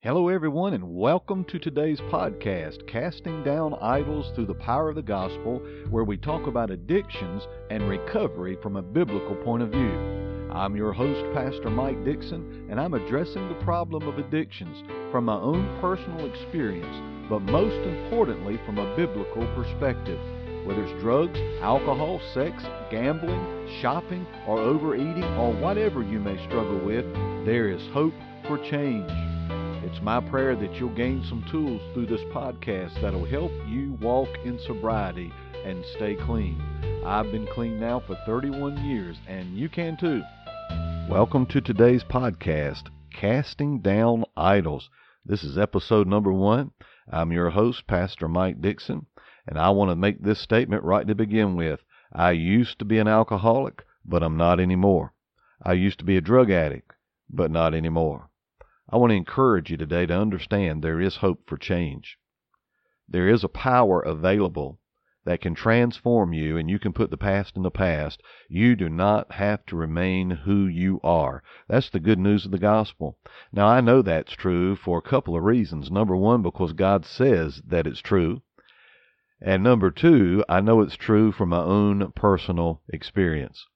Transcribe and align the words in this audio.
Hello, 0.00 0.28
everyone, 0.28 0.74
and 0.74 0.94
welcome 0.94 1.44
to 1.46 1.58
today's 1.58 1.98
podcast, 2.02 2.86
Casting 2.86 3.42
Down 3.42 3.74
Idols 3.80 4.30
Through 4.32 4.46
the 4.46 4.54
Power 4.54 4.90
of 4.90 4.94
the 4.94 5.02
Gospel, 5.02 5.60
where 5.90 6.04
we 6.04 6.16
talk 6.16 6.46
about 6.46 6.70
addictions 6.70 7.42
and 7.68 7.88
recovery 7.88 8.56
from 8.62 8.76
a 8.76 8.82
biblical 8.82 9.34
point 9.34 9.64
of 9.64 9.70
view. 9.70 9.90
I'm 10.52 10.76
your 10.76 10.92
host, 10.92 11.20
Pastor 11.34 11.68
Mike 11.68 12.04
Dixon, 12.04 12.68
and 12.70 12.80
I'm 12.80 12.94
addressing 12.94 13.48
the 13.48 13.64
problem 13.64 14.06
of 14.06 14.18
addictions 14.18 14.84
from 15.10 15.24
my 15.24 15.34
own 15.34 15.76
personal 15.80 16.32
experience, 16.32 17.28
but 17.28 17.40
most 17.40 17.84
importantly, 17.84 18.60
from 18.64 18.78
a 18.78 18.94
biblical 18.94 19.52
perspective. 19.56 20.20
Whether 20.64 20.84
it's 20.84 21.02
drugs, 21.02 21.40
alcohol, 21.60 22.20
sex, 22.34 22.62
gambling, 22.92 23.80
shopping, 23.82 24.24
or 24.46 24.60
overeating, 24.60 25.24
or 25.24 25.52
whatever 25.54 26.04
you 26.04 26.20
may 26.20 26.36
struggle 26.46 26.78
with, 26.86 27.04
there 27.44 27.68
is 27.68 27.82
hope 27.92 28.14
for 28.46 28.58
change. 28.70 29.10
It's 29.90 30.02
my 30.02 30.20
prayer 30.20 30.54
that 30.54 30.74
you'll 30.74 30.94
gain 30.94 31.24
some 31.24 31.42
tools 31.50 31.80
through 31.94 32.08
this 32.08 32.20
podcast 32.24 33.00
that'll 33.00 33.24
help 33.24 33.50
you 33.66 33.96
walk 34.02 34.28
in 34.44 34.58
sobriety 34.66 35.32
and 35.64 35.82
stay 35.96 36.14
clean. 36.14 36.60
I've 37.06 37.32
been 37.32 37.46
clean 37.46 37.80
now 37.80 38.00
for 38.00 38.14
31 38.26 38.84
years, 38.84 39.16
and 39.26 39.56
you 39.56 39.70
can 39.70 39.96
too. 39.96 40.20
Welcome 41.08 41.46
to 41.46 41.62
today's 41.62 42.04
podcast, 42.04 42.90
Casting 43.14 43.80
Down 43.80 44.24
Idols. 44.36 44.90
This 45.24 45.42
is 45.42 45.56
episode 45.56 46.06
number 46.06 46.34
one. 46.34 46.72
I'm 47.10 47.32
your 47.32 47.48
host, 47.48 47.86
Pastor 47.86 48.28
Mike 48.28 48.60
Dixon, 48.60 49.06
and 49.46 49.58
I 49.58 49.70
want 49.70 49.90
to 49.90 49.96
make 49.96 50.22
this 50.22 50.38
statement 50.38 50.84
right 50.84 51.06
to 51.06 51.14
begin 51.14 51.56
with. 51.56 51.80
I 52.12 52.32
used 52.32 52.78
to 52.80 52.84
be 52.84 52.98
an 52.98 53.08
alcoholic, 53.08 53.86
but 54.04 54.22
I'm 54.22 54.36
not 54.36 54.60
anymore. 54.60 55.14
I 55.62 55.72
used 55.72 55.98
to 56.00 56.04
be 56.04 56.18
a 56.18 56.20
drug 56.20 56.50
addict, 56.50 56.92
but 57.30 57.50
not 57.50 57.72
anymore. 57.72 58.28
I 58.90 58.96
want 58.96 59.10
to 59.10 59.16
encourage 59.16 59.70
you 59.70 59.76
today 59.76 60.06
to 60.06 60.18
understand 60.18 60.82
there 60.82 60.98
is 60.98 61.16
hope 61.16 61.46
for 61.46 61.58
change. 61.58 62.16
There 63.06 63.28
is 63.28 63.44
a 63.44 63.48
power 63.48 64.00
available 64.00 64.80
that 65.26 65.42
can 65.42 65.54
transform 65.54 66.32
you, 66.32 66.56
and 66.56 66.70
you 66.70 66.78
can 66.78 66.94
put 66.94 67.10
the 67.10 67.18
past 67.18 67.54
in 67.54 67.62
the 67.62 67.70
past. 67.70 68.22
You 68.48 68.74
do 68.76 68.88
not 68.88 69.32
have 69.32 69.66
to 69.66 69.76
remain 69.76 70.30
who 70.30 70.66
you 70.66 71.00
are. 71.04 71.42
That's 71.68 71.90
the 71.90 72.00
good 72.00 72.18
news 72.18 72.46
of 72.46 72.50
the 72.50 72.58
gospel. 72.58 73.18
Now, 73.52 73.66
I 73.66 73.82
know 73.82 74.00
that's 74.00 74.32
true 74.32 74.74
for 74.74 74.96
a 74.96 75.02
couple 75.02 75.36
of 75.36 75.44
reasons. 75.44 75.90
Number 75.90 76.16
one, 76.16 76.40
because 76.40 76.72
God 76.72 77.04
says 77.04 77.60
that 77.66 77.86
it's 77.86 78.00
true. 78.00 78.40
And 79.42 79.62
number 79.62 79.90
two, 79.90 80.42
I 80.48 80.62
know 80.62 80.80
it's 80.80 80.96
true 80.96 81.30
from 81.30 81.50
my 81.50 81.62
own 81.62 82.12
personal 82.12 82.80
experience. 82.88 83.66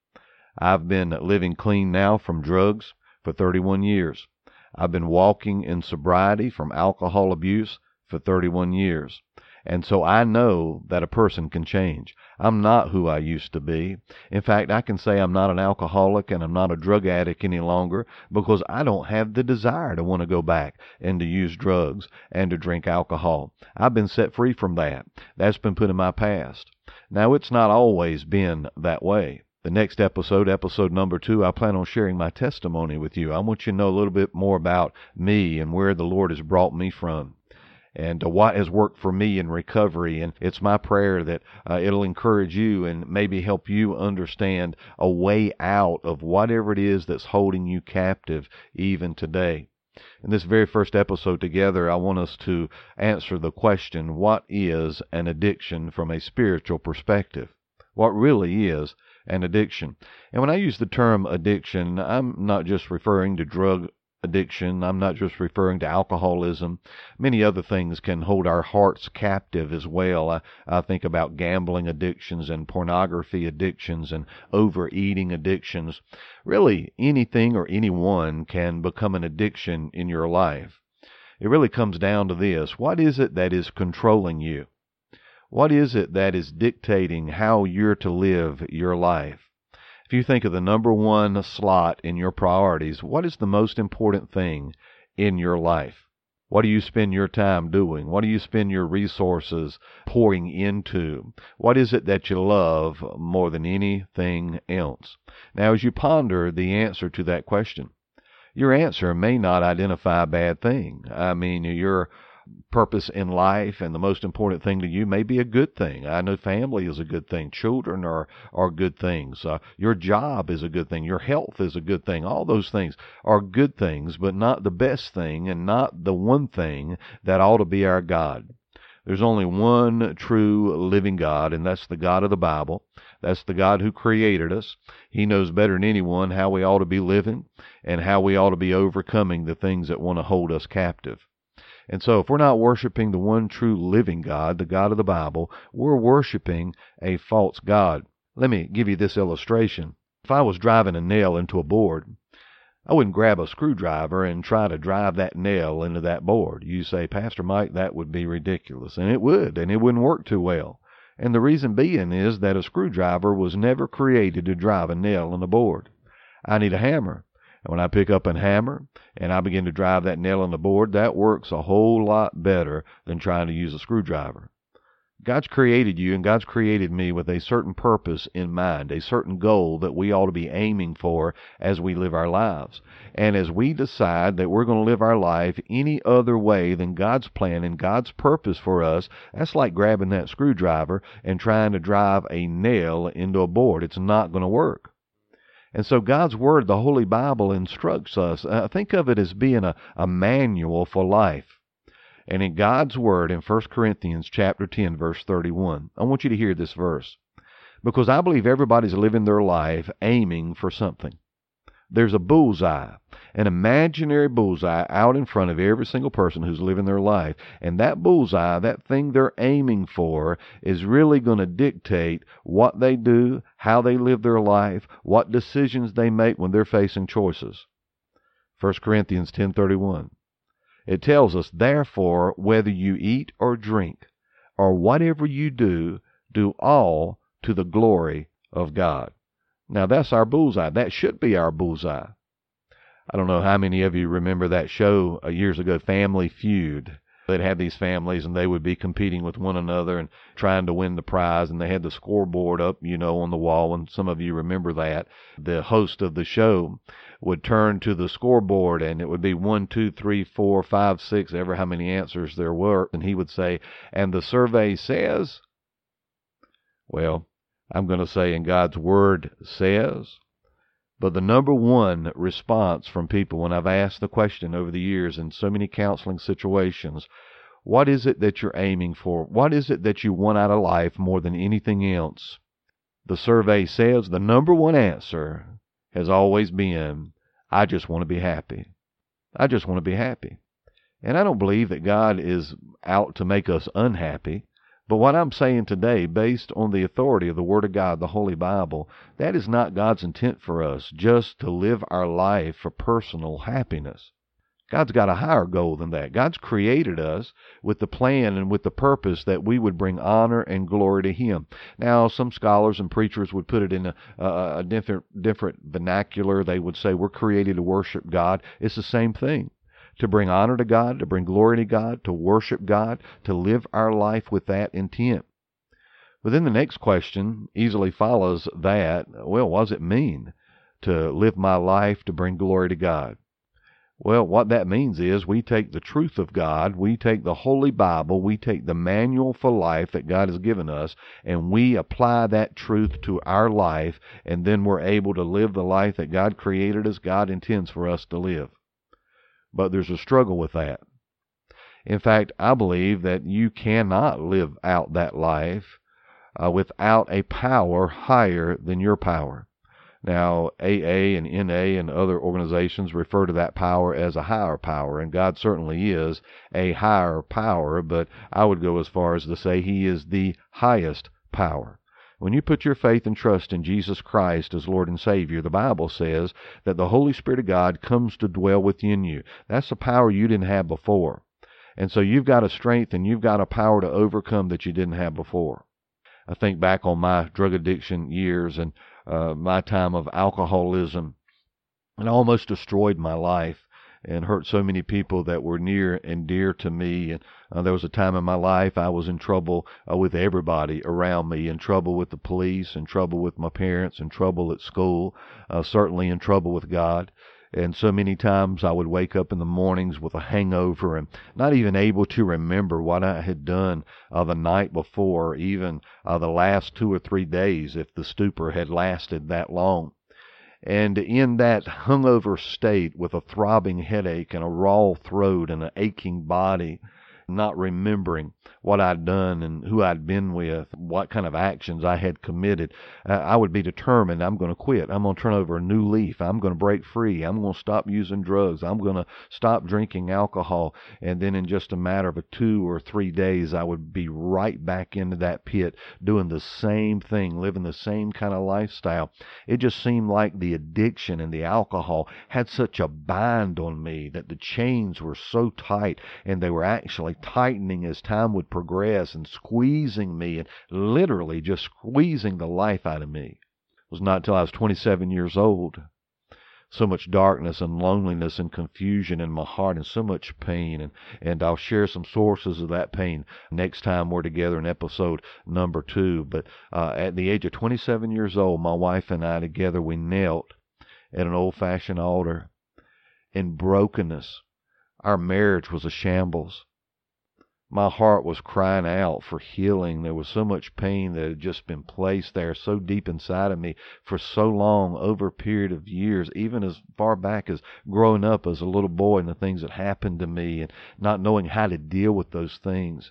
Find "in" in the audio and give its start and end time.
5.62-5.82, 14.30-14.40, 25.90-25.96, 39.38-39.48, 50.24-50.30, 79.92-80.08, 92.02-92.16, 95.18-95.36, 113.08-113.28, 165.34-165.42, 178.34-178.52, 202.42-202.54, 203.30-203.40, 215.14-215.26, 275.18-275.30, 313.72-313.86, 351.84-351.98, 373.52-373.64, 398.16-398.24, 399.08-399.18, 401.48-401.58, 402.74-402.84, 404.00-404.08, 406.08-406.18, 409.30-409.38, 420.96-421.38, 441.34-441.46, 469.20-469.30, 474.58-474.66, 483.32-483.56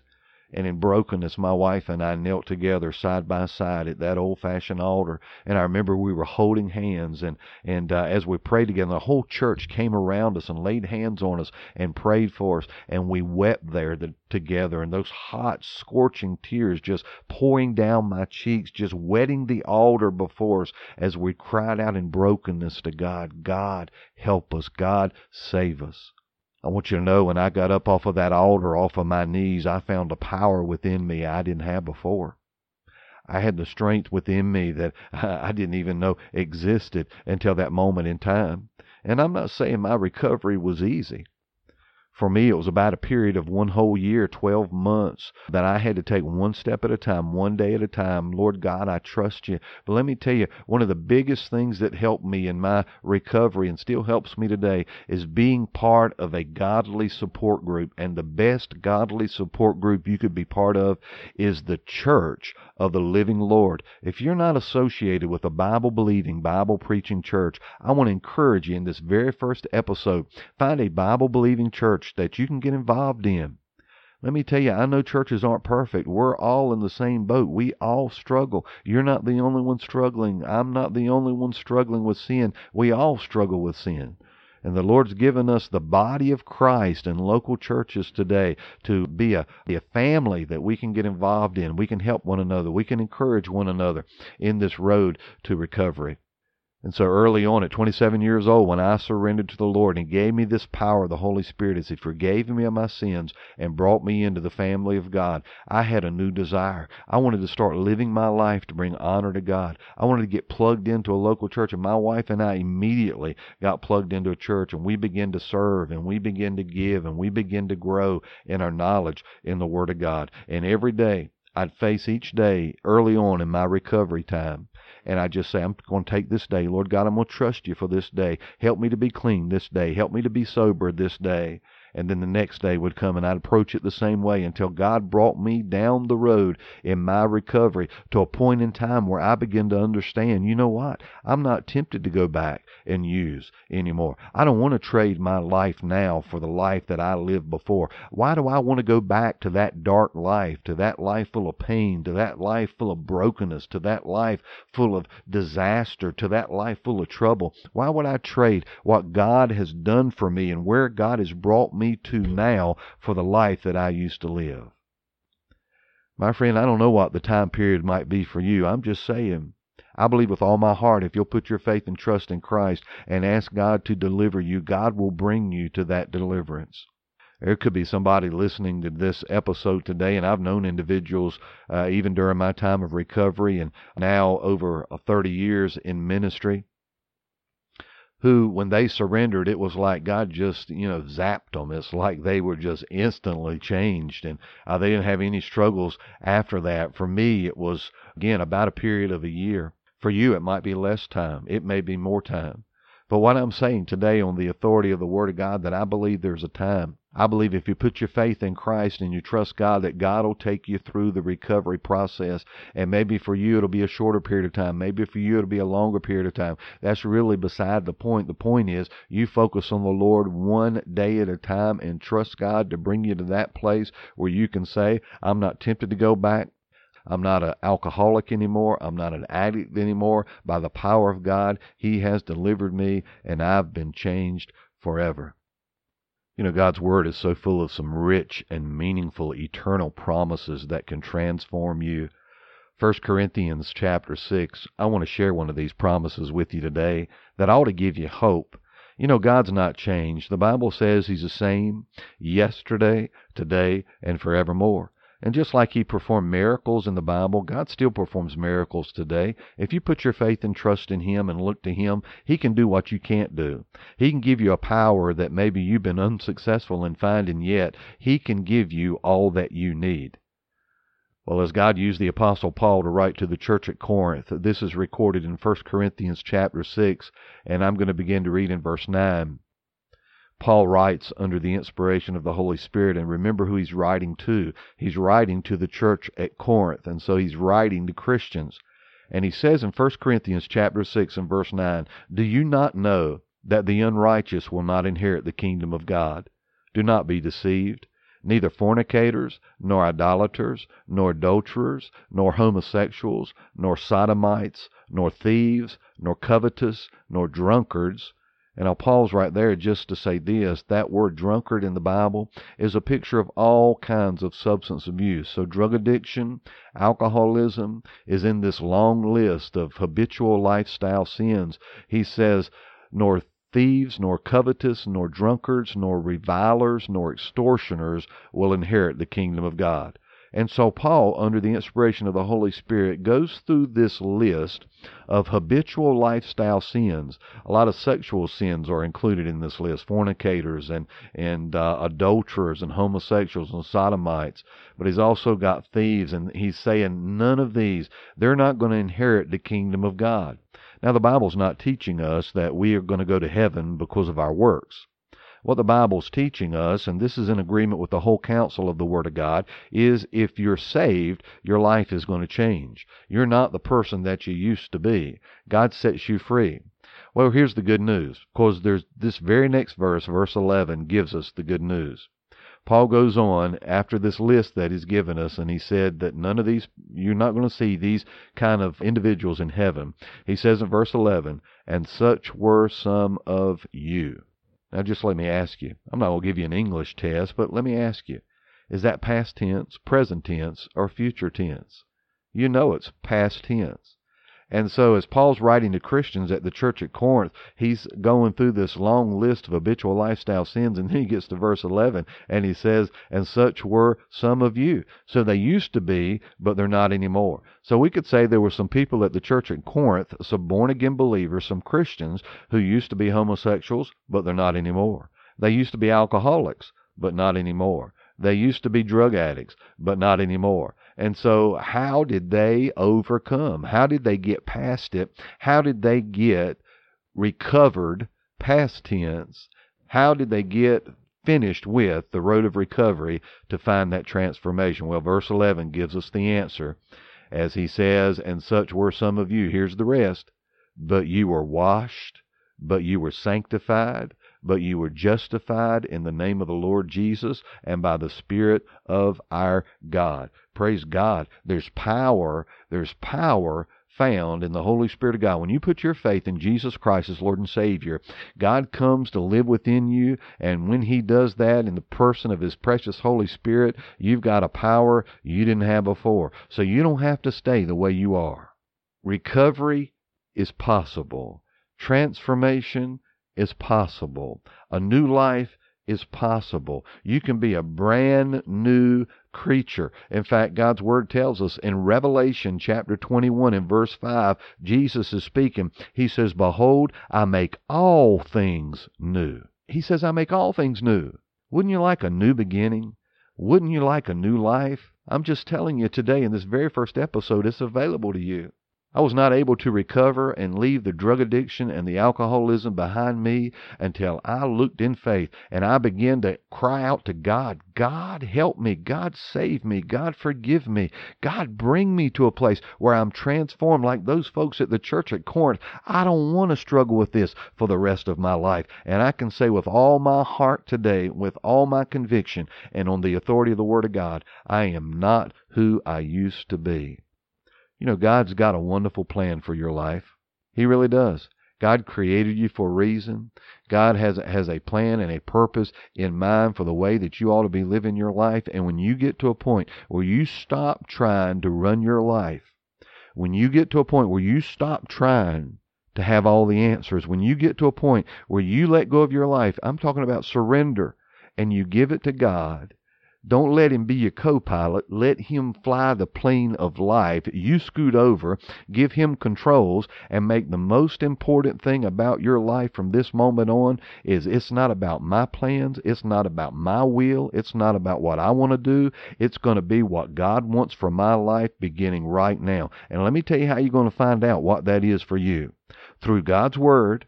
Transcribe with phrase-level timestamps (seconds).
[0.53, 4.39] And in brokenness my wife and I knelt together side by side at that old
[4.39, 8.67] fashioned altar and I remember we were holding hands and and uh, as we prayed
[8.67, 12.59] together the whole church came around us and laid hands on us and prayed for
[12.59, 18.09] us and we wept there the, together and those hot scorching tears just pouring down
[18.09, 22.91] my cheeks just wetting the altar before us as we cried out in brokenness to
[22.91, 24.69] God God help us.
[24.69, 26.11] God save us
[26.63, 29.07] I want you to know when I got up off of that altar, off of
[29.07, 32.37] my knees, I found a power within me I didn't have before.
[33.25, 38.07] I had the strength within me that I didn't even know existed until that moment
[38.07, 38.69] in time.
[39.03, 41.25] And I'm not saying my recovery was easy.
[42.13, 45.79] For me, it was about a period of one whole year, 12 months, that I
[45.79, 48.31] had to take one step at a time, one day at a time.
[48.31, 49.59] Lord God, I trust you.
[49.85, 52.85] But let me tell you, one of the biggest things that helped me in my
[53.01, 57.91] recovery and still helps me today is being part of a godly support group.
[57.97, 60.99] And the best godly support group you could be part of
[61.35, 63.81] is the church of the living Lord.
[64.03, 68.67] If you're not associated with a Bible believing, Bible preaching church, I want to encourage
[68.69, 70.27] you in this very first episode,
[70.59, 73.57] find a Bible believing church that you can get involved in.
[74.23, 76.07] Let me tell you, I know churches aren't perfect.
[76.07, 77.49] We're all in the same boat.
[77.49, 78.67] We all struggle.
[78.85, 80.45] You're not the only one struggling.
[80.45, 82.53] I'm not the only one struggling with sin.
[82.71, 84.17] We all struggle with sin.
[84.63, 89.33] And the Lord's given us the body of Christ and local churches today to be
[89.33, 91.75] a, be a family that we can get involved in.
[91.75, 92.69] We can help one another.
[92.69, 94.05] We can encourage one another
[94.39, 96.17] in this road to recovery.
[96.83, 100.07] And so early on, at 27 years old, when I surrendered to the Lord and
[100.07, 102.87] He gave me this power, of the Holy Spirit, as He forgave me of my
[102.87, 106.89] sins and brought me into the family of God, I had a new desire.
[107.07, 109.77] I wanted to start living my life to bring honor to God.
[109.95, 113.35] I wanted to get plugged into a local church, and my wife and I immediately
[113.61, 117.05] got plugged into a church, and we began to serve, and we began to give,
[117.05, 120.31] and we began to grow in our knowledge in the Word of God.
[120.47, 124.67] And every day, I'd face each day early on in my recovery time
[125.05, 126.67] and I just say, I'm going to take this day.
[126.67, 128.37] Lord God, I'm going to trust you for this day.
[128.59, 129.93] Help me to be clean this day.
[129.93, 131.61] Help me to be sober this day
[131.93, 134.69] and then the next day would come and I'd approach it the same way until
[134.69, 139.19] God brought me down the road in my recovery to a point in time where
[139.19, 141.01] I began to understand, you know what?
[141.25, 144.17] I'm not tempted to go back and use anymore.
[144.33, 147.89] I don't want to trade my life now for the life that I lived before.
[148.11, 151.49] Why do I want to go back to that dark life, to that life full
[151.49, 154.41] of pain, to that life full of brokenness, to that life
[154.73, 157.53] full of disaster, to that life full of trouble?
[157.73, 161.73] Why would I trade what God has done for me and where God has brought
[161.73, 164.69] me me to now for the life that I used to live.
[166.15, 168.67] My friend, I don't know what the time period might be for you.
[168.67, 169.53] I'm just saying.
[169.95, 172.83] I believe with all my heart if you'll put your faith and trust in Christ
[173.07, 176.85] and ask God to deliver you, God will bring you to that deliverance.
[177.39, 182.13] There could be somebody listening to this episode today, and I've known individuals uh, even
[182.13, 186.65] during my time of recovery and now over 30 years in ministry
[188.21, 191.71] who, when they surrendered, it was like God just, you know, zapped them.
[191.71, 194.37] It's like they were just instantly changed, and
[194.67, 196.95] uh, they didn't have any struggles after that.
[196.95, 199.73] For me, it was, again, about a period of a year.
[199.99, 201.45] For you, it might be less time.
[201.47, 202.63] It may be more time.
[203.09, 205.83] But what I'm saying today on the authority of the Word of God, that I
[205.83, 209.19] believe there's a time I believe if you put your faith in Christ and you
[209.19, 212.45] trust God, that God will take you through the recovery process.
[212.73, 214.77] And maybe for you, it'll be a shorter period of time.
[214.77, 216.55] Maybe for you, it'll be a longer period of time.
[216.79, 218.27] That's really beside the point.
[218.27, 222.37] The point is you focus on the Lord one day at a time and trust
[222.37, 225.97] God to bring you to that place where you can say, I'm not tempted to
[225.97, 226.47] go back.
[227.05, 228.77] I'm not an alcoholic anymore.
[228.79, 230.25] I'm not an addict anymore.
[230.45, 235.35] By the power of God, He has delivered me and I've been changed forever.
[236.41, 240.87] You know, God's Word is so full of some rich and meaningful eternal promises that
[240.87, 242.09] can transform you.
[242.79, 247.09] 1 Corinthians chapter 6, I want to share one of these promises with you today
[247.37, 248.59] that ought to give you hope.
[248.97, 250.31] You know, God's not changed.
[250.31, 251.85] The Bible says He's the same
[252.17, 254.91] yesterday, today, and forevermore.
[255.23, 259.35] And just like He performed miracles in the Bible, God still performs miracles today.
[259.57, 262.53] If you put your faith and trust in Him and look to Him, He can
[262.53, 263.65] do what you can't do.
[263.97, 267.77] He can give you a power that maybe you've been unsuccessful in finding yet.
[267.99, 270.17] He can give you all that you need.
[271.23, 274.63] Well, as God used the apostle Paul to write to the church at Corinth, this
[274.63, 277.11] is recorded in 1 Corinthians chapter 6,
[277.45, 279.37] and I'm going to begin to read in verse 9.
[280.41, 284.53] Paul writes under the inspiration of the Holy Spirit, and remember who he's writing to.
[284.75, 288.59] He's writing to the church at Corinth, and so he's writing to Christians.
[289.11, 293.21] And he says in 1 Corinthians chapter 6 and verse 9, Do you not know
[293.43, 296.27] that the unrighteous will not inherit the kingdom of God?
[296.73, 297.85] Do not be deceived.
[298.23, 307.27] neither fornicators, nor idolaters, nor adulterers, nor homosexuals, nor sodomites, nor thieves, nor covetous, nor
[307.27, 308.13] drunkards.
[308.57, 312.29] And I'll pause right there just to say this that word drunkard in the Bible
[312.57, 315.29] is a picture of all kinds of substance abuse.
[315.29, 316.41] So, drug addiction,
[316.75, 321.59] alcoholism is in this long list of habitual lifestyle sins.
[321.87, 322.51] He says,
[322.91, 323.21] nor
[323.53, 329.97] thieves, nor covetous, nor drunkards, nor revilers, nor extortioners will inherit the kingdom of God.
[330.33, 334.65] And so Paul, under the inspiration of the Holy Spirit, goes through this list
[335.09, 337.19] of habitual lifestyle sins.
[337.45, 342.61] A lot of sexual sins are included in this list: fornicators and and uh, adulterers
[342.61, 344.41] and homosexuals and sodomites.
[344.77, 348.77] But he's also got thieves, and he's saying none of these they're not going to
[348.77, 350.37] inherit the kingdom of God.
[350.81, 354.07] Now, the Bible's not teaching us that we are going to go to heaven because
[354.07, 354.87] of our works.
[355.43, 358.77] What the Bible's teaching us, and this is in agreement with the whole counsel of
[358.77, 362.85] the Word of God, is if you're saved, your life is going to change.
[363.07, 365.19] You're not the person that you used to be.
[365.49, 366.59] God sets you free.
[367.15, 371.31] Well, here's the good news, because there's this very next verse, verse 11, gives us
[371.31, 372.07] the good news.
[372.63, 376.37] Paul goes on after this list that he's given us, and he said that none
[376.37, 378.05] of these, you're not going to see these
[378.35, 379.95] kind of individuals in heaven.
[380.27, 384.21] He says in verse 11, and such were some of you.
[384.71, 385.75] Now, just let me ask you.
[385.91, 388.21] I'm not going to give you an English test, but let me ask you.
[388.69, 391.83] Is that past tense, present tense, or future tense?
[392.31, 393.97] You know it's past tense.
[394.53, 398.51] And so, as Paul's writing to Christians at the church at Corinth, he's going through
[398.51, 402.43] this long list of habitual lifestyle sins, and then he gets to verse 11, and
[402.43, 404.83] he says, And such were some of you.
[405.05, 407.41] So they used to be, but they're not anymore.
[407.61, 410.69] So we could say there were some people at the church at Corinth, some born
[410.69, 415.09] again believers, some Christians, who used to be homosexuals, but they're not anymore.
[415.39, 417.93] They used to be alcoholics, but not anymore.
[418.19, 420.75] They used to be drug addicts, but not anymore.
[420.97, 423.63] And so, how did they overcome?
[423.63, 425.11] How did they get past it?
[425.39, 426.59] How did they get
[427.15, 428.07] recovered,
[428.39, 429.49] past tense?
[429.87, 430.87] How did they get
[431.25, 434.87] finished with the road of recovery to find that transformation?
[434.87, 436.77] Well, verse 11 gives us the answer.
[437.31, 439.49] As he says, And such were some of you.
[439.49, 440.31] Here's the rest.
[440.77, 442.21] But you were washed,
[442.59, 447.43] but you were sanctified, but you were justified in the name of the Lord Jesus
[447.63, 450.29] and by the Spirit of our God.
[450.53, 451.27] Praise God.
[451.45, 455.37] There's power, there's power found in the Holy Spirit of God.
[455.37, 458.01] When you put your faith in Jesus Christ as Lord and Savior,
[458.37, 462.39] God comes to live within you, and when He does that in the person of
[462.39, 466.31] His precious Holy Spirit, you've got a power you didn't have before.
[466.49, 468.49] So you don't have to stay the way you are.
[469.03, 469.93] Recovery
[470.35, 471.43] is possible.
[471.77, 473.01] Transformation
[473.41, 474.43] is possible.
[474.69, 476.85] A new life is possible.
[477.03, 479.91] You can be a brand new creature.
[480.11, 485.23] In fact, God's Word tells us in Revelation chapter 21 and verse 5, Jesus is
[485.23, 485.71] speaking.
[485.91, 489.41] He says, Behold, I make all things new.
[489.67, 491.17] He says, I make all things new.
[491.49, 492.95] Wouldn't you like a new beginning?
[493.35, 494.93] Wouldn't you like a new life?
[495.07, 498.53] I'm just telling you today in this very first episode, it's available to you.
[498.93, 503.23] I was not able to recover and leave the drug addiction and the alcoholism behind
[503.23, 508.21] me until I looked in faith and I began to cry out to God, God
[508.21, 512.93] help me, God save me, God forgive me, God bring me to a place where
[512.93, 515.61] I'm transformed like those folks at the church at Corinth.
[515.87, 518.65] I don't want to struggle with this for the rest of my life.
[518.85, 522.99] And I can say with all my heart today, with all my conviction, and on
[522.99, 526.99] the authority of the Word of God, I am not who I used to be.
[527.81, 530.15] You know, God's got a wonderful plan for your life.
[530.53, 531.27] He really does.
[531.59, 533.31] God created you for a reason.
[533.69, 537.31] God has has a plan and a purpose in mind for the way that you
[537.31, 538.43] ought to be living your life.
[538.53, 542.53] And when you get to a point where you stop trying to run your life,
[543.15, 545.57] when you get to a point where you stop trying
[545.95, 549.01] to have all the answers, when you get to a point where you let go
[549.01, 550.95] of your life, I'm talking about surrender,
[551.35, 552.75] and you give it to God,
[553.27, 554.91] don't let him be your co pilot.
[554.91, 557.27] Let him fly the plane of life.
[557.31, 558.39] You scoot over,
[558.71, 563.51] give him controls, and make the most important thing about your life from this moment
[563.51, 565.79] on is it's not about my plans.
[565.85, 567.29] It's not about my will.
[567.31, 568.91] It's not about what I want to do.
[569.19, 572.71] It's going to be what God wants for my life beginning right now.
[572.89, 575.17] And let me tell you how you're going to find out what that is for
[575.17, 575.53] you.
[576.01, 577.05] Through God's Word,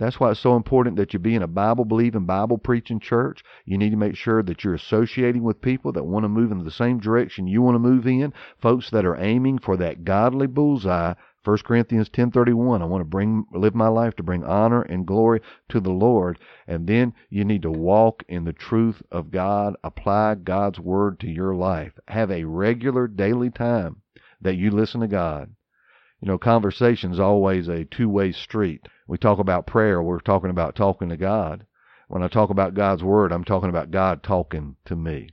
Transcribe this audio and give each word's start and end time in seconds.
that's 0.00 0.18
why 0.18 0.30
it's 0.30 0.40
so 0.40 0.56
important 0.56 0.96
that 0.96 1.12
you 1.12 1.18
be 1.18 1.34
in 1.34 1.42
a 1.42 1.46
Bible 1.46 1.84
believing, 1.84 2.24
Bible 2.24 2.56
preaching 2.56 3.00
church. 3.00 3.44
You 3.66 3.76
need 3.76 3.90
to 3.90 3.98
make 3.98 4.16
sure 4.16 4.42
that 4.42 4.64
you're 4.64 4.72
associating 4.72 5.42
with 5.42 5.60
people 5.60 5.92
that 5.92 6.06
want 6.06 6.24
to 6.24 6.28
move 6.30 6.50
in 6.50 6.64
the 6.64 6.70
same 6.70 7.00
direction 7.00 7.46
you 7.46 7.60
want 7.60 7.74
to 7.74 7.80
move 7.80 8.06
in, 8.06 8.32
folks 8.62 8.88
that 8.92 9.04
are 9.04 9.18
aiming 9.18 9.58
for 9.58 9.76
that 9.76 10.02
godly 10.06 10.46
bullseye. 10.46 11.12
1 11.44 11.58
Corinthians 11.64 12.08
10:31 12.08 12.80
I 12.80 12.86
want 12.86 13.02
to 13.02 13.04
bring 13.04 13.44
live 13.52 13.74
my 13.74 13.88
life 13.88 14.16
to 14.16 14.22
bring 14.22 14.42
honor 14.42 14.80
and 14.80 15.06
glory 15.06 15.42
to 15.68 15.80
the 15.80 15.92
Lord. 15.92 16.38
And 16.66 16.86
then 16.86 17.12
you 17.28 17.44
need 17.44 17.60
to 17.60 17.70
walk 17.70 18.24
in 18.26 18.44
the 18.44 18.54
truth 18.54 19.02
of 19.12 19.30
God. 19.30 19.76
Apply 19.84 20.34
God's 20.36 20.80
word 20.80 21.20
to 21.20 21.30
your 21.30 21.54
life. 21.54 21.98
Have 22.08 22.30
a 22.30 22.44
regular 22.44 23.06
daily 23.06 23.50
time 23.50 24.00
that 24.40 24.56
you 24.56 24.70
listen 24.70 25.02
to 25.02 25.08
God 25.08 25.50
you 26.20 26.28
know 26.28 26.38
conversation 26.38 27.12
is 27.12 27.20
always 27.20 27.68
a 27.68 27.84
two-way 27.84 28.32
street 28.32 28.86
we 29.06 29.16
talk 29.16 29.38
about 29.38 29.66
prayer 29.66 30.02
we're 30.02 30.20
talking 30.20 30.50
about 30.50 30.74
talking 30.74 31.08
to 31.08 31.16
God 31.16 31.66
when 32.08 32.22
I 32.22 32.28
talk 32.28 32.50
about 32.50 32.74
God's 32.74 33.02
word 33.02 33.32
I'm 33.32 33.44
talking 33.44 33.70
about 33.70 33.90
God 33.90 34.22
talking 34.22 34.76
to 34.84 34.96
me 34.96 35.30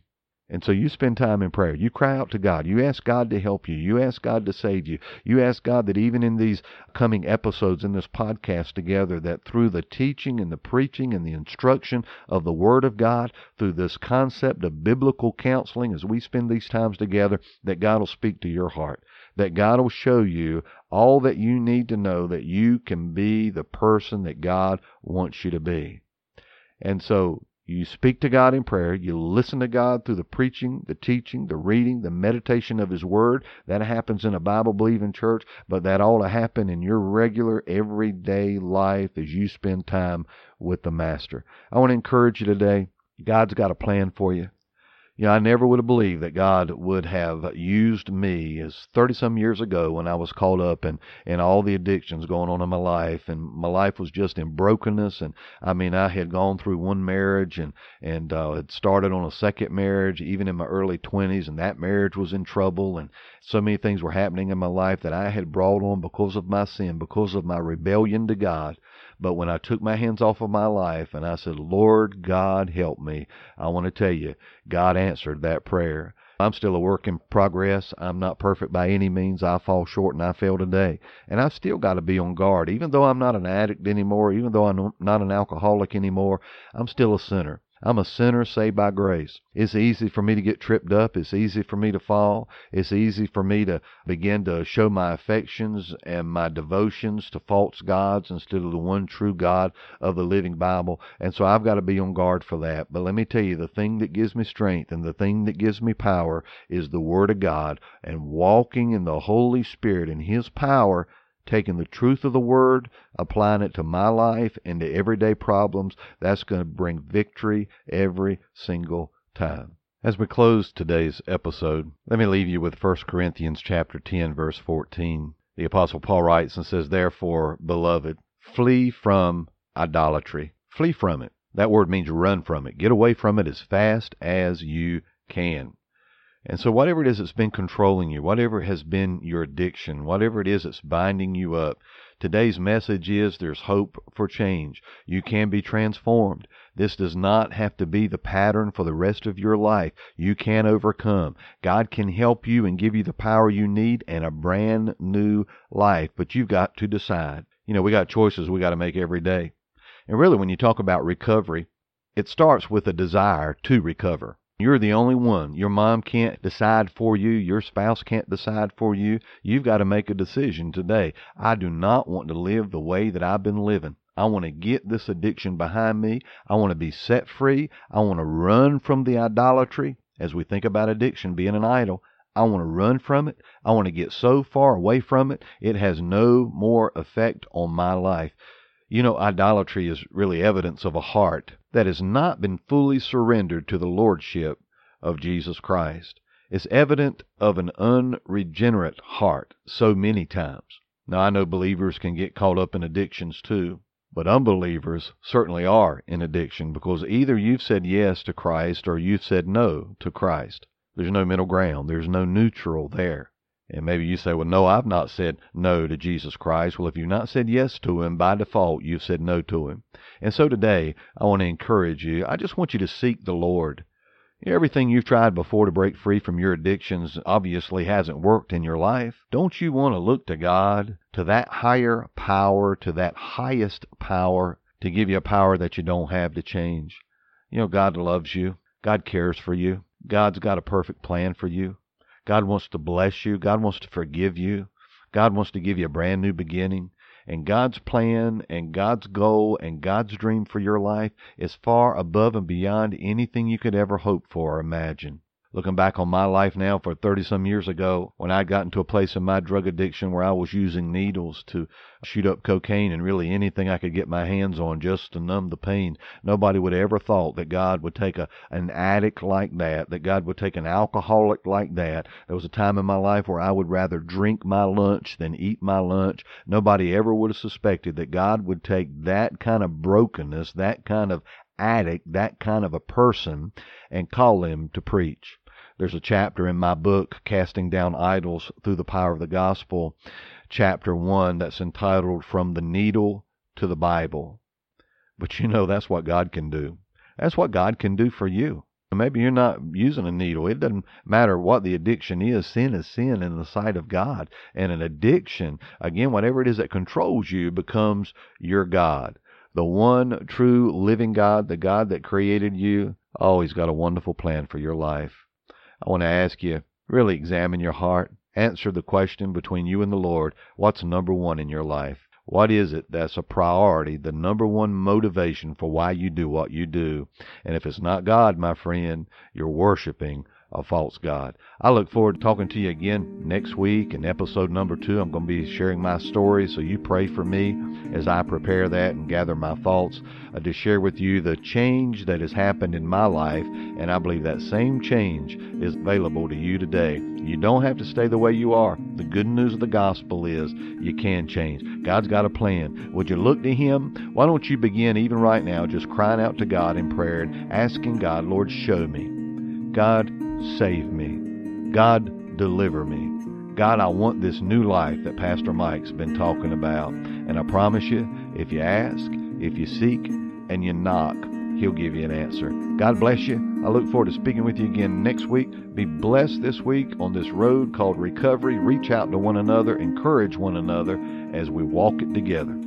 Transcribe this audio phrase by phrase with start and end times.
[0.49, 1.75] and so you spend time in prayer.
[1.75, 2.65] You cry out to God.
[2.65, 3.75] You ask God to help you.
[3.75, 4.97] You ask God to save you.
[5.25, 9.71] You ask God that even in these coming episodes in this podcast together, that through
[9.71, 13.97] the teaching and the preaching and the instruction of the Word of God, through this
[13.97, 18.47] concept of biblical counseling, as we spend these times together, that God will speak to
[18.47, 19.03] your heart.
[19.37, 23.49] That God will show you all that you need to know that you can be
[23.49, 26.01] the person that God wants you to be.
[26.81, 28.93] And so you speak to God in prayer.
[28.93, 33.03] You listen to God through the preaching, the teaching, the reading, the meditation of His
[33.03, 33.43] Word.
[33.67, 37.63] That happens in a Bible believing church, but that ought to happen in your regular,
[37.67, 40.25] everyday life as you spend time
[40.59, 41.43] with the Master.
[41.69, 42.87] I want to encourage you today.
[43.21, 44.49] God's got a plan for you.
[45.19, 49.35] Know, I never would have believed that God would have used me as 30 some
[49.35, 52.69] years ago when I was caught up in, in all the addictions going on in
[52.69, 53.27] my life.
[53.27, 55.21] And my life was just in brokenness.
[55.21, 59.25] And I mean, I had gone through one marriage and, and, uh, had started on
[59.25, 61.47] a second marriage, even in my early 20s.
[61.47, 62.99] And that marriage was in trouble.
[62.99, 63.09] And
[63.41, 66.47] so many things were happening in my life that I had brought on because of
[66.47, 68.77] my sin, because of my rebellion to God.
[69.19, 72.69] But when I took my hands off of my life and I said, Lord God,
[72.69, 73.27] help me,
[73.57, 74.35] I want to tell you,
[74.67, 76.13] God answered that prayer.
[76.39, 77.95] I'm still a work in progress.
[77.97, 79.41] I'm not perfect by any means.
[79.41, 80.99] I fall short and I fail today.
[81.27, 82.69] And I've still got to be on guard.
[82.69, 86.39] Even though I'm not an addict anymore, even though I'm not an alcoholic anymore,
[86.75, 87.61] I'm still a sinner.
[87.83, 89.39] I'm a sinner saved by grace.
[89.53, 91.15] It's easy for me to get tripped up.
[91.15, 92.49] It's easy for me to fall.
[92.71, 97.81] It's easy for me to begin to show my affections and my devotions to false
[97.81, 100.99] gods instead of the one true God of the living Bible.
[101.19, 102.91] And so I've got to be on guard for that.
[102.91, 105.59] But let me tell you, the thing that gives me strength and the thing that
[105.59, 110.23] gives me power is the Word of God and walking in the Holy Spirit and
[110.23, 111.07] His power
[111.47, 115.95] taking the truth of the word, applying it to my life and to everyday problems,
[116.19, 119.77] that's going to bring victory every single time.
[120.03, 124.57] As we close today's episode, let me leave you with 1 Corinthians chapter 10 verse
[124.59, 125.33] 14.
[125.55, 130.53] The apostle Paul writes and says, "Therefore, beloved, flee from idolatry.
[130.69, 131.31] Flee from it.
[131.53, 132.77] That word means run from it.
[132.77, 135.76] Get away from it as fast as you can.
[136.49, 140.39] And so, whatever it is that's been controlling you, whatever has been your addiction, whatever
[140.39, 141.77] it is that's binding you up,
[142.21, 144.81] today's message is there's hope for change.
[145.05, 146.47] You can be transformed.
[146.73, 149.91] This does not have to be the pattern for the rest of your life.
[150.15, 151.35] You can overcome.
[151.61, 155.45] God can help you and give you the power you need and a brand new
[155.69, 157.45] life, but you've got to decide.
[157.65, 159.51] You know, we got choices we got to make every day.
[160.07, 161.67] And really, when you talk about recovery,
[162.15, 164.37] it starts with a desire to recover.
[164.59, 165.53] You're the only one.
[165.53, 167.29] Your mom can't decide for you.
[167.29, 169.19] Your spouse can't decide for you.
[169.43, 171.13] You've got to make a decision today.
[171.37, 173.97] I do not want to live the way that I've been living.
[174.15, 176.21] I want to get this addiction behind me.
[176.47, 177.69] I want to be set free.
[177.91, 179.97] I want to run from the idolatry.
[180.19, 182.01] As we think about addiction being an idol,
[182.35, 183.37] I want to run from it.
[183.63, 187.69] I want to get so far away from it, it has no more effect on
[187.71, 188.31] my life.
[188.89, 193.67] You know, idolatry is really evidence of a heart that has not been fully surrendered
[193.67, 194.59] to the Lordship
[195.01, 196.21] of Jesus Christ.
[196.49, 200.79] It's evident of an unregenerate heart so many times.
[201.05, 203.81] Now, I know believers can get caught up in addictions too,
[204.13, 209.23] but unbelievers certainly are in addiction because either you've said yes to Christ or you've
[209.23, 210.65] said no to Christ.
[210.95, 213.31] There's no middle ground, there's no neutral there.
[213.69, 216.79] And maybe you say, well, no, I've not said no to Jesus Christ.
[216.79, 219.83] Well, if you've not said yes to Him, by default, you've said no to Him.
[220.21, 222.25] And so today, I want to encourage you.
[222.25, 223.83] I just want you to seek the Lord.
[224.45, 228.77] Everything you've tried before to break free from your addictions obviously hasn't worked in your
[228.77, 229.15] life.
[229.31, 234.59] Don't you want to look to God, to that higher power, to that highest power,
[234.79, 237.01] to give you a power that you don't have to change?
[237.49, 238.57] You know, God loves you.
[238.81, 239.83] God cares for you.
[240.05, 241.77] God's got a perfect plan for you.
[242.27, 243.37] God wants to bless you.
[243.37, 244.67] God wants to forgive you.
[245.13, 246.89] God wants to give you a brand new beginning.
[247.25, 252.35] And God's plan and God's goal and God's dream for your life is far above
[252.35, 255.21] and beyond anything you could ever hope for or imagine.
[255.57, 258.79] Looking back on my life now for 30 some years ago, when I'd gotten to
[258.79, 261.67] a place in my drug addiction where I was using needles to
[262.03, 265.49] shoot up cocaine and really anything I could get my hands on just to numb
[265.49, 269.89] the pain, nobody would ever thought that God would take a an addict like that,
[269.89, 272.07] that God would take an alcoholic like that.
[272.27, 275.33] There was a time in my life where I would rather drink my lunch than
[275.33, 276.23] eat my lunch.
[276.45, 281.11] Nobody ever would have suspected that God would take that kind of brokenness, that kind
[281.11, 281.23] of
[281.57, 283.51] addict, that kind of a person,
[283.89, 285.39] and call him to preach.
[285.79, 289.95] There's a chapter in my book, Casting Down Idols Through the Power of the Gospel,
[290.49, 294.41] chapter 1, that's entitled From the Needle to the Bible.
[295.19, 296.79] But you know, that's what God can do.
[297.19, 298.63] That's what God can do for you.
[298.91, 300.47] Maybe you're not using a needle.
[300.47, 302.47] It doesn't matter what the addiction is.
[302.47, 304.31] Sin is sin in the sight of God.
[304.55, 309.19] And an addiction, again, whatever it is that controls you becomes your God.
[309.53, 314.15] The one true living God, the God that created you, oh, He's got a wonderful
[314.15, 315.26] plan for your life.
[315.85, 318.11] I want to ask you, really examine your heart.
[318.35, 322.07] Answer the question between you and the Lord what's number one in your life?
[322.25, 326.51] What is it that's a priority, the number one motivation for why you do what
[326.51, 327.07] you do?
[327.45, 331.37] And if it's not God, my friend, you're worshiping a false God.
[331.59, 335.01] I look forward to talking to you again next week in episode number two.
[335.01, 337.55] I'm going to be sharing my story, so you pray for me
[337.93, 340.01] as I prepare that and gather my thoughts
[340.33, 343.45] uh, to share with you the change that has happened in my life.
[343.45, 347.01] And I believe that same change is available to you today.
[347.21, 348.77] You don't have to stay the way you are.
[348.95, 351.61] The good news of the gospel is you can change.
[351.83, 352.91] God's got a plan.
[352.93, 354.11] Would you look to Him?
[354.13, 357.51] Why don't you begin even right now just crying out to God in prayer and
[357.51, 359.26] asking God, Lord, show me.
[359.77, 360.11] God,
[360.57, 361.71] save me.
[361.71, 363.53] God, deliver me.
[363.53, 366.93] God, I want this new life that Pastor Mike's been talking about.
[366.93, 370.07] And I promise you, if you ask, if you seek,
[370.49, 371.15] and you knock,
[371.59, 372.49] He'll give you an answer.
[372.79, 373.35] God bless you.
[373.63, 375.75] I look forward to speaking with you again next week.
[375.75, 378.57] Be blessed this week on this road called recovery.
[378.57, 380.99] Reach out to one another, encourage one another
[381.35, 382.59] as we walk it together.